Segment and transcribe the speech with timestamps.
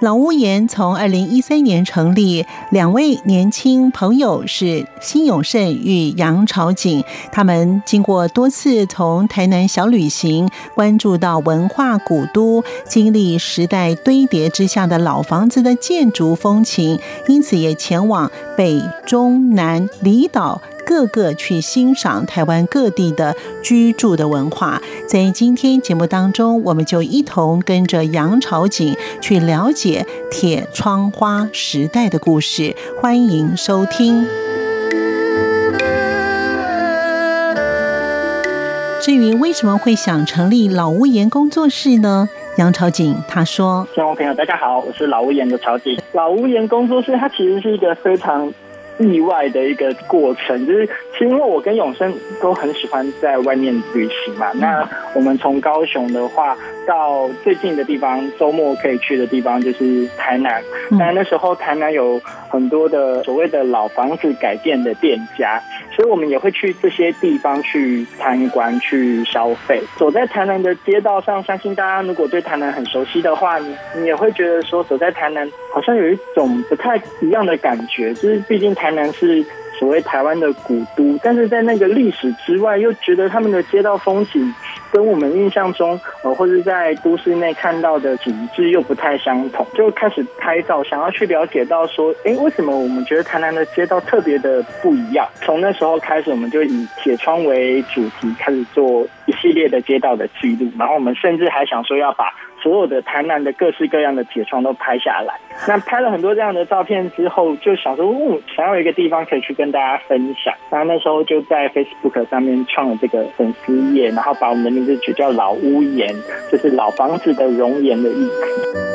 [0.00, 7.02] 老屋檐从二零一三年成立，两位年轻朋友是辛永胜与杨朝景。
[7.32, 20.60] 他们经过多次从台南小旅行，关注到文化古都，经历时代堆叠之下的老房子的建筑风情，因此也前往北中南离岛。
[20.88, 32.74] 各个去欣赏台湾各地的居住的文化，在今天节目当中，我们就一同跟着杨朝景去了解铁窗花时代的故事。
[33.02, 34.26] 欢迎收听。
[39.02, 42.30] 至于为什么会想成立老屋檐工作室呢？
[42.56, 46.00] 杨朝景他说：“听众朋友，大家好，我是老屋檐的朝景。
[46.12, 48.50] 老屋檐工作室，它其实是一个非常。”
[48.98, 54.50] 意外的一个过程，就是其实因为我跟永生都很喜欢在外面旅行嘛。
[54.54, 60.60] 那我们从高雄的话到最近的地方，周末可以去的地方就是台南。
[60.90, 65.62] 那那时候台南有很多的所谓的老房子改建的店家，
[65.94, 69.80] 所以我们也会去这些地方去参观、去消费。
[69.96, 78.87] 走在台南的街道上，相信大家如果对台南很熟悉的话，你你也会觉得说，走在台南好像有一种不太一样的感觉，就是毕竟台。
[78.88, 79.44] 台南是
[79.78, 84.54] 所谓台湾的古都，但是在那个历史之外，又觉得他们的街道风景
[84.90, 95.28] 跟我们印象中，呃，或者在都市内看到的景致又不太相同，就开始拍照，想要去了解到说，哎，为什么我们觉得台南的街道特别的不一样？
[95.42, 102.32] 从那时候开始，我们就以铁窗为主题，开始做一系列的街道的记录，然后我们甚至还想说要把。
[102.62, 105.34] 所有的台南的各式各样的铁窗都拍下来，
[105.66, 110.54] 那拍了很多这样的照片之后，就想说，嗯，想要一个地方可以去跟大家分享。
[110.70, 116.08] 那那时候就在 Facebook 上面创了这个粉丝页，然后把我们的名字取叫老屋檐，
[116.50, 118.87] 就是老房子的容颜的意思。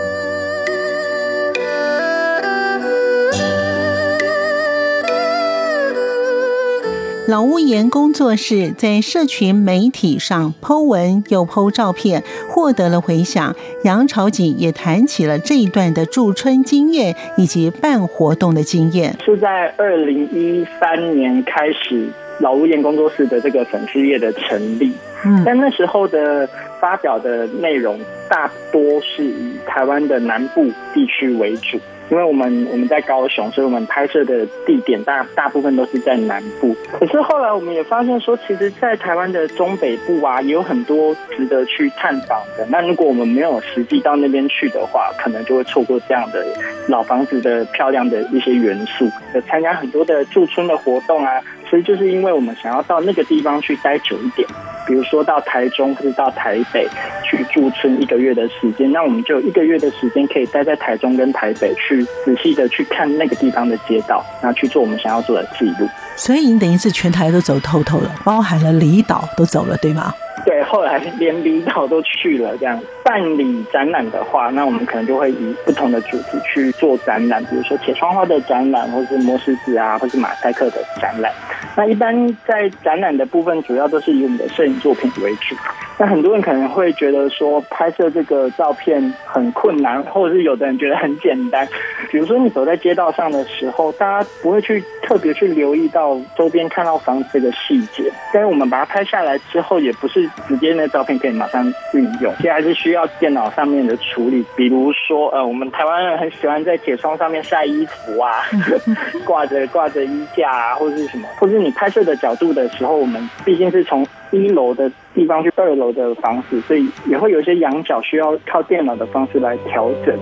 [7.25, 13.55] 老屋檐工作室在社群媒体上 po 文又 po 照片，获得了回响。
[13.85, 19.15] 杨朝景也谈起了这一段的驻村经验以及办活动的经验。
[19.23, 22.09] 是在二零一三年开始
[22.41, 24.91] 老屋檐工作室的这个粉丝页的成立，
[25.23, 26.45] 嗯，但那时候的
[26.81, 27.97] 发表的内容
[28.29, 31.79] 大多是以台湾的南部地区为主。
[32.09, 36.75] 因为我们我们在高雄，所以我们拍摄的地点大大部分都是在南部。
[36.99, 42.65] 可是后来我们也发现说，其实，在台湾的中北部啊，也有很多值得去探访的。
[42.69, 46.45] 那如果我们没有实际到那边去的话，可能就会错过这样的
[46.87, 49.09] 老房子的漂亮的一些元素。
[49.47, 54.47] 参加很多的驻村的活动啊，其实就是因为我们想要到那个地方去待久一点。
[54.85, 56.87] 比如说到台中或者到台北
[57.23, 62.03] 去驻村一个月的时间，那我们就有一个月的时间可以待在台中跟台北去。
[62.25, 65.87] 仔细的去看那个地方的街道，然后去做我们想要做的记录。
[66.15, 70.13] 所以你等于是全台都走透透了，包含了离岛都走了，对吗？
[70.45, 72.55] 对，后来连离岛都去了。
[72.57, 81.31] 这样办理展览的话，那我们可能就会以不同的主题去做展览，比如说铁窗花的展览，或是磨石子啊，或是马赛克的展览。
[81.75, 85.55] 那一般在展览的部分，主要都是以我们的摄影作品为主。
[85.97, 91.67] 那很多人可能会觉得说，拍摄这个照片很困难，或者是有的人觉得很简单。
[92.11, 98.11] 比如说你走在街道上的时候，大家不会去特别去留意到周边看到房子这个细节。
[98.33, 104.43] 但是我们把它拍下来之后，也不是直接那照片可以马上运用，其实还是需要电脑上面的处理。
[104.55, 108.43] 比如说，呃，我们台湾人很喜欢在铁窗上面晒衣服啊，
[109.25, 120.19] 挂着挂着衣架啊，或者是什么，或者是你拍摄的角度的时候，我们毕竟是从一楼的地方去二楼的房子，所以也会有一些仰角需要靠电脑的方式来调整。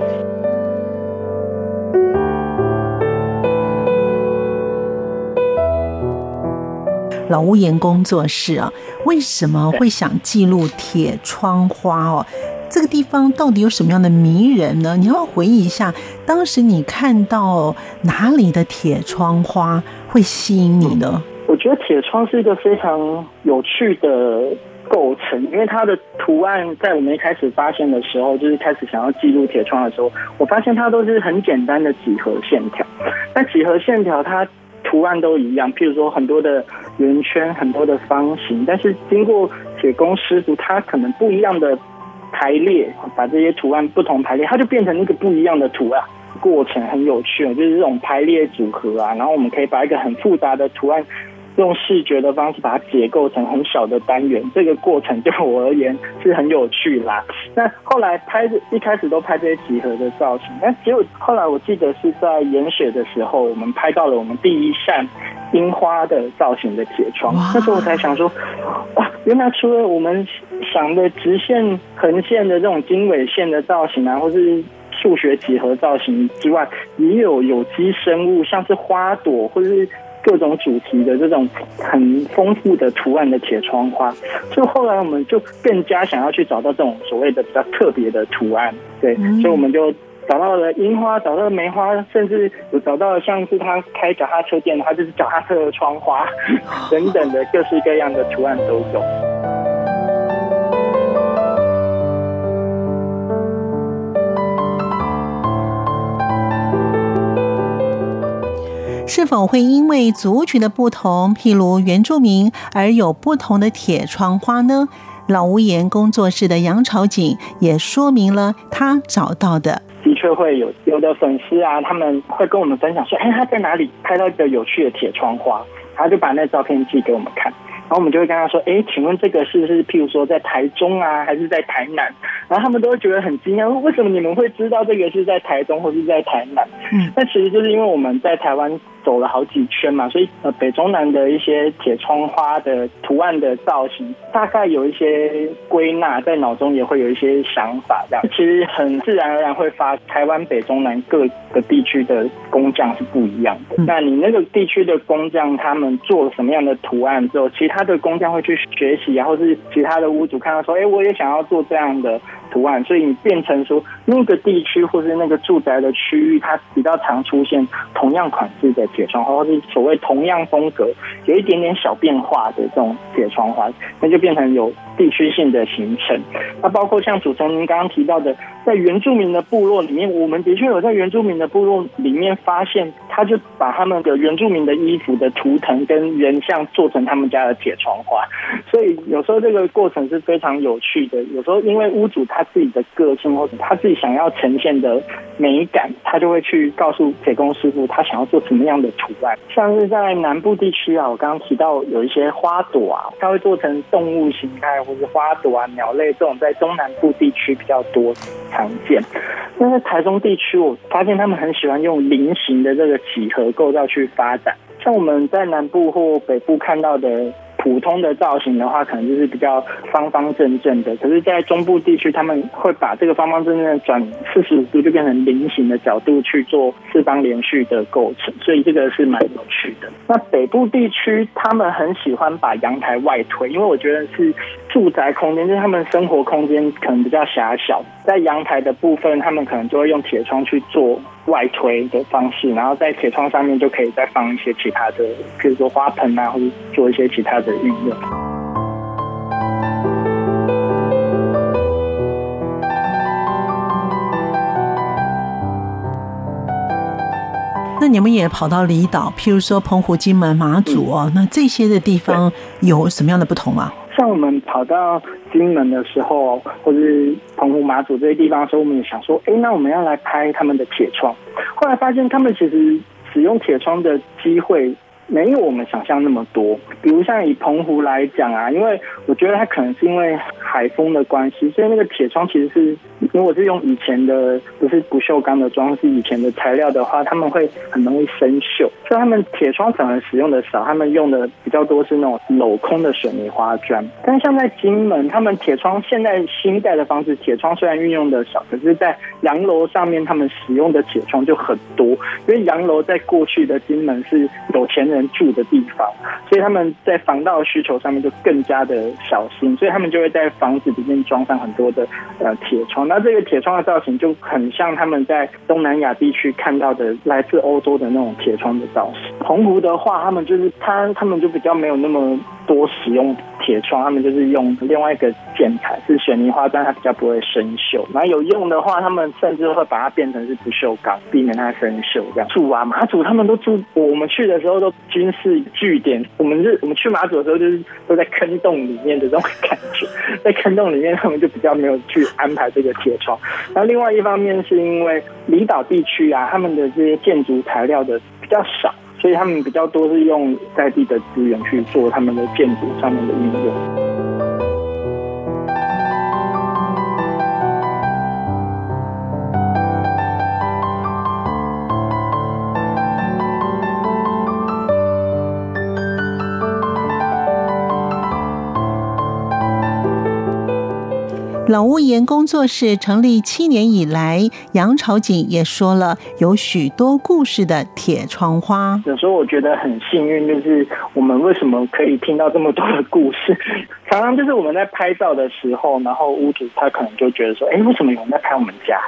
[7.30, 8.74] 老屋檐工作室啊，
[9.06, 12.26] 为什么会想记录铁窗花哦？
[12.70, 14.98] 这个地方到底有什么样的迷人呢？
[14.98, 15.94] 你要，要回忆一下，
[16.26, 21.24] 当时你看到哪里的铁窗花会吸引你呢？
[21.62, 24.42] 觉得铁窗是一个非常有趣的
[24.90, 32.84] 构成，因为它的图案在我们一开始发现的时候，就是开始想要记录铁窗的时候，我发现它都是很简单的几何线条。
[33.36, 34.48] 那几何线条它
[34.84, 36.66] 图案都一样，譬如说很多的
[36.98, 39.48] 圆圈、很多的方形，但是经过
[39.80, 41.78] 铁工师傅，他可能不一样的
[42.32, 46.04] 排列，把这些图案不同排列，它就变成一个不一样的图案。
[46.40, 51.06] 过程很有趣，就是这种排列组合啊，然后我们可以把一个很复杂的图案。
[51.58, 57.24] 用视觉的方式把它解构成很小的单元，这个过程对我而言是很有趣啦。
[57.54, 65.08] 那后来拍一开始都拍这些几何的造型，那结果后来我记得是在盐雪的时候，我们拍到了我们第一扇
[65.52, 67.36] 樱花的造型的铁窗。
[67.54, 68.32] 那时候我才想说，
[68.96, 70.26] 哇，原来除了我们
[70.74, 76.68] 想的直线、横线的这种经纬线的造型啊，或是数学几何造型之外，
[76.98, 79.90] 也有有机生物，像是花朵或者是。
[80.24, 81.48] 各种主题的这种
[81.80, 84.12] 很丰富的图案的铁窗花，
[84.52, 89.92] 所以后来我们就更加想要去找到这种所谓的比较特别的图案，对，所以我们就
[90.28, 96.26] 找到了樱花，找到了梅花，甚至有找到了像是他开脚踏车店的话，就是脚踏车的窗花。
[96.92, 99.31] 等等的各式各样的图案都有。
[109.14, 114.88] 是否会因为族群的不同，譬如原住民，而有不同的铁窗花呢？
[115.28, 125.62] 老屋檐工作室的杨朝景也说明了他找到的，的确会有有的粉丝啊，他们会跟我们分享说，哎，他在哪里拍到一个有趣的铁窗花，
[125.94, 127.52] 然后就把那照片寄给我们看，
[127.90, 132.08] 然后我们就会跟他说，哎，请问这个是不是譬如说在台中啊，还是在台南？
[132.48, 136.66] 然后他们都会觉得很惊讶，为什么你们会知道这个是在台中或是在台南？
[136.94, 138.80] 嗯，那其实就是因为我们在台湾。
[139.04, 149.96] 走了好几圈嘛，所以呃，北中南的一些铁窗花的图案的造型，大概有一些归纳，在脑中也会有一些想法，这样 其实很自然而然会发。
[150.08, 153.76] 台湾北中南各个地区的工匠是不一样的。
[153.78, 162.20] 嗯、那你那个地区的工匠，他们做了什么样的图案之后，其他的工匠会去学习，然后是其他的屋主看到说，哎，我也想要做这样的
[162.52, 168.88] 图案，所以你变成说那个地区或是那个住宅的区域，它比较常出现同样款式的。
[168.94, 170.90] 铁窗花，或是所谓同样风格，
[171.26, 176.20] 有一点点小变化的这种铁窗花，那就变成有地区性的形成。
[176.62, 178.36] 那包括像主持人您刚刚提到的，
[178.66, 188.26] 在原住民的部落里面，我们的确有在原住民的部落里面发现，他就把他们的原住民的衣服的图腾跟人像做成他们家的铁窗花。
[188.72, 191.22] 所以有时候这个过程是非常有趣的。
[191.36, 195.02] 有时候因为屋主他自己的个性或者他自己想要呈现的
[195.38, 208.14] 美感，他就会去告诉铁工师傅他想要做什么样的图案，像是在南部地区啊，我刚刚提到有一些花朵啊，它会做成动物形态，或是花朵啊、鸟类这种，在中南部地区比较多
[208.50, 209.02] 常见。
[209.62, 217.32] 但是台中地区，我发现他们很喜欢用菱形的这个几何构造去发展，像我们在南部或北部看到的。
[217.64, 220.96] 普通的造型的话，可能就是比较方方正正的。
[220.98, 224.02] 可是，在中部地区，他们会把这个方方正正的转
[224.34, 228.34] 四十五度，就变成菱形的角度去做四方连续的构成。
[228.42, 229.88] 所以，这个是蛮有趣的。
[230.08, 234.34] 那北部地区，他们很喜欢把阳台外推，因为我觉得是
[234.68, 241.00] 住宅空间，就是他们生活空间可能比较狭小，在阳台的部分，他们可能就会用铁窗去做。
[241.28, 245.06] 外推的方式，然后在铁窗上面就可以再放一些其他的，
[245.40, 247.98] 比如说花盆啊，或者做一些其他的运用。
[257.80, 263.74] 那你们也跑到离岛，譬如说澎湖、金门、马祖哦，那这些的地方有什么样的不同吗？
[263.98, 265.02] 像我们跑到
[265.34, 271.14] 金门的时候，或是澎湖、马祖这些地方的时候，我们也想说，哎，那我们要来拍他们的铁窗。
[271.56, 272.80] 后来发现，他们其实
[273.12, 274.74] 使用铁窗的机会
[275.12, 276.58] 没有我们想象那么多。
[276.82, 282.78] 比如像以澎湖来讲啊，因为我觉得它可能是因为海风的关系，所以那个铁窗其实是。
[283.12, 293.84] 如果是用以前的不是不锈钢的装饰，以前的材料的话，他们会很容易生锈，所以他们铁窗反而使用的少，他们用的比较多是那种镂空的水泥花砖。
[294.06, 301.88] 但是像在金门，他们铁窗现在新盖的房子，铁窗虽然运用的少，可是在洋楼上面，他们使用的铁窗就很多，
[302.28, 305.92] 因为洋楼在过去的金门是有钱人住的地方，
[306.30, 311.88] 所以他们在防盗需求上面就更加的小心，所以他们就会在房子里面装上很多的
[312.20, 312.88] 呃铁窗。
[312.92, 319.18] 然后这个铁窗的造型就很像他们在东南亚地区看到的来自欧洲的那种铁窗的造型。
[319.20, 327.84] 澎湖的话，他们就是他他们就比较没有那么多使用铁窗，他们就是用另外一个建材是水泥花砖，它比较不会生锈。
[327.94, 332.04] 然后有用的话，他们甚至会把它变成是不锈钢，避免它生锈。
[332.14, 336.04] 这样住啊，马祖他们都住，我们去的时候都军事据点。
[336.18, 339.88] 我们是我们去马祖的时候，就是都在坑洞里面的这种感觉，
[340.24, 343.18] 在坑洞里面，他们就比较没有去安排这个铁窗。
[343.54, 348.74] 然后另外一方面是因为离岛地区啊，他们的这些建筑材料的比较少。
[349.14, 353.91] 他们比较多是用在地的资源去做他们的建筑上面的应用。
[371.52, 374.22] 老屋颜工作室成立七年以来，
[374.54, 378.82] 杨朝景也说了有许多故事的铁窗花。
[378.86, 383.38] 有时候我觉得很幸运，就是我们为什么可以听到这么多的故事？
[383.90, 388.80] 常常就是我们在拍照的时候，然后屋主他可能就觉得说：“哎，为什么有人在拍我们家？”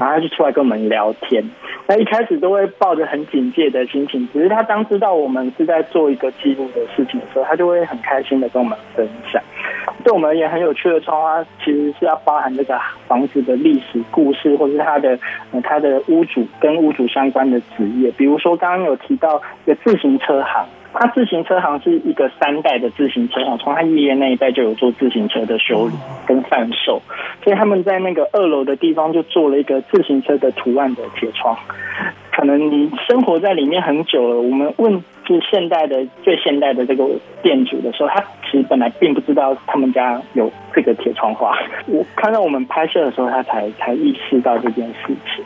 [0.00, 1.44] 然后他就出来跟我们聊天。
[1.86, 9.42] 那一开始都会抱着很警戒的心情，只是他当知道我们是在做一个记录的事情的时候，他就会很开心的跟我们分享。
[10.06, 15.18] 对我们而言很有趣的窗花，其实是要包含这个房子的历史故事，或是它的
[15.50, 18.08] 呃他的屋主跟屋主相关的职业。
[18.12, 25.94] 比如说刚刚有提到一个自行车行，他自行车行是一个三代的自行车行，从他爷爷那一代就有做自行车的修理
[26.24, 27.02] 跟贩售，
[27.42, 31.58] 所以他们在那个二楼的地方就做了一个自行车的图案的铁窗。
[32.30, 37.04] 可能你生活在里面很久了，我们问是现代的最现代的这个
[37.42, 41.56] 店主的时候，他其实本来并不知道他们家有这个铁窗花。
[41.86, 45.44] 我看到我们拍摄的时候，他才才意识到这件事情。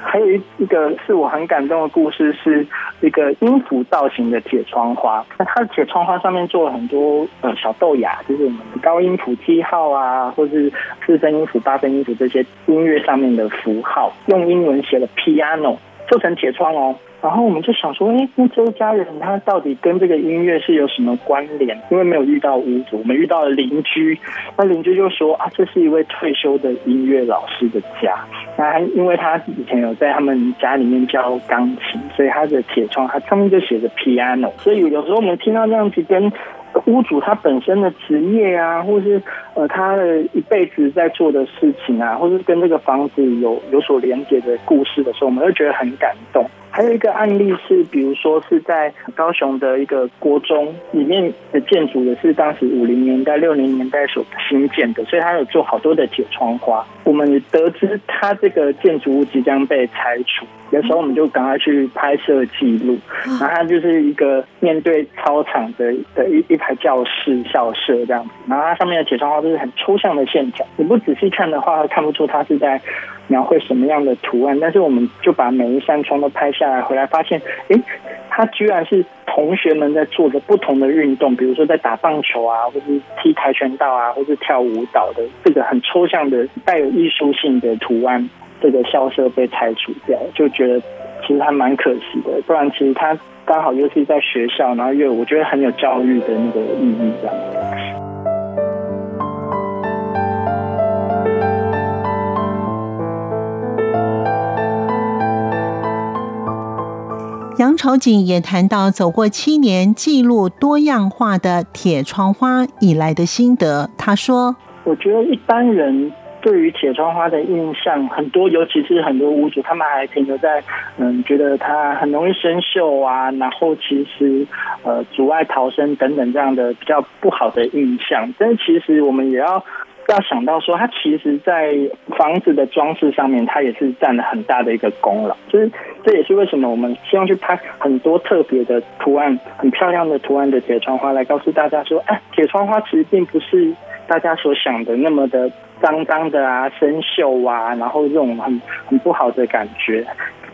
[0.00, 2.66] 还有一一个是我很感动的故事，是
[3.00, 5.24] 一个音符造型的铁窗花。
[5.36, 10.72] 那它的铁窗花上面做了很多呃小豆芽，就是我们的高音符七号啊，或是
[11.04, 15.76] 四分音符、八分音符这些音乐上面的符号，用英文写了 piano。
[16.08, 21.76] 做成铁窗哦，然后我们就想说，哎，那这家人他到底跟这个音乐是有什么关联？
[21.90, 24.18] 因为没有遇到屋主，我们遇到了邻居，
[24.56, 28.24] 那邻居就说啊，这是一位退休的音乐老师的家，
[28.56, 36.32] 那因为他以前有在他们家里面教钢琴，所以他的铁窗他上面就写着 piano，所以有时候我们听到这样子跟。
[36.84, 39.20] 屋主他本身的职业啊，或是
[39.54, 46.48] 呃他的一辈子在做的事情啊，或是跟这个房子有有所连接的故事的时候，我们会觉得很感动。
[46.78, 56.86] 还有一个案例是，比如说是在高雄的一个国中里面的建筑，也是当时五零年代、六零年代所新建的，所以他有做好多的铁窗花。
[57.08, 62.98] 我们得知他这个建筑物即将被拆除，有时候我们就赶快去拍摄记录。
[63.40, 72.78] 然后它就是一个面对操场的的一一排教室校舍这样子，然后它上面的铁窗花都是很抽象的线条，你不仔细看的话，看不出它是在
[73.28, 74.60] 描绘什么样的图案。
[74.60, 77.82] 但是我们就把每一扇窗都拍下来，回来发现，诶，
[78.28, 88.28] 它居然是同学们在做着不同的运动，比如说在打棒球啊，或是踢跆拳道啊，或是跳舞蹈的这个很抽象的带有艺术性的图案，
[88.60, 90.80] 这个校舍被拆除掉，就觉得
[91.24, 92.42] 其实还蛮可惜的。
[92.44, 97.34] 不然其实它刚好又是在学校，然后又我觉得很有教育的那个意义这样。
[107.58, 113.90] 杨朝景也谈到走过七年记录多样化的铁窗花以来的心得。
[113.98, 116.12] 他说：“我觉得一般人
[116.48, 120.62] 对于铁窗花的印象很多，尤其是很多屋主，他们还停留在
[120.96, 124.46] 嗯，觉得它很容易生锈啊，然后其实
[124.82, 128.32] 呃阻碍逃生等等这样的比较不好的印象。
[128.38, 129.62] 但是其实我们也要。”
[130.08, 131.74] 要想到说，它其实，在
[132.16, 135.36] 房子的装饰上面，它也是占了很大的一个功劳。
[135.50, 135.70] 就是
[136.02, 143.70] 这也是为什么我们希望去拍很多特别的图案、很漂亮的图案的铁窗花，来告诉大家说，哎，铁窗花其实并不是
[144.06, 145.50] 大家所想的那么的
[145.80, 150.04] 脏脏的啊、生锈啊，然后这种很很不好的感觉。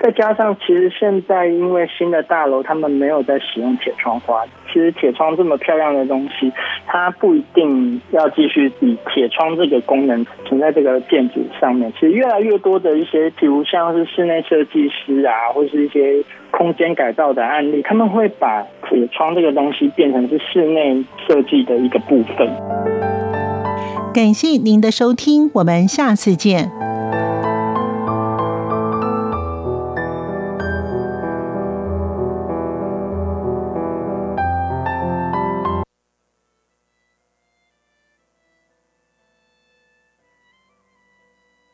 [0.01, 4.45] 再加上，其实现在因为新的大楼，他们没有在使用铁窗花。
[4.67, 6.53] 其实铁窗这么漂亮的东西，
[6.85, 11.91] 它不一定要继续以铁窗这个功能存在这个建筑上面。
[11.93, 23.04] 其实越来越多的一些，比如像是室内设计师啊，或是一些空间改造的案例，他们会把铁窗这个东西变成是室内设计的一个部分。
[24.15, 26.84] 感谢您的收听，我们下次见。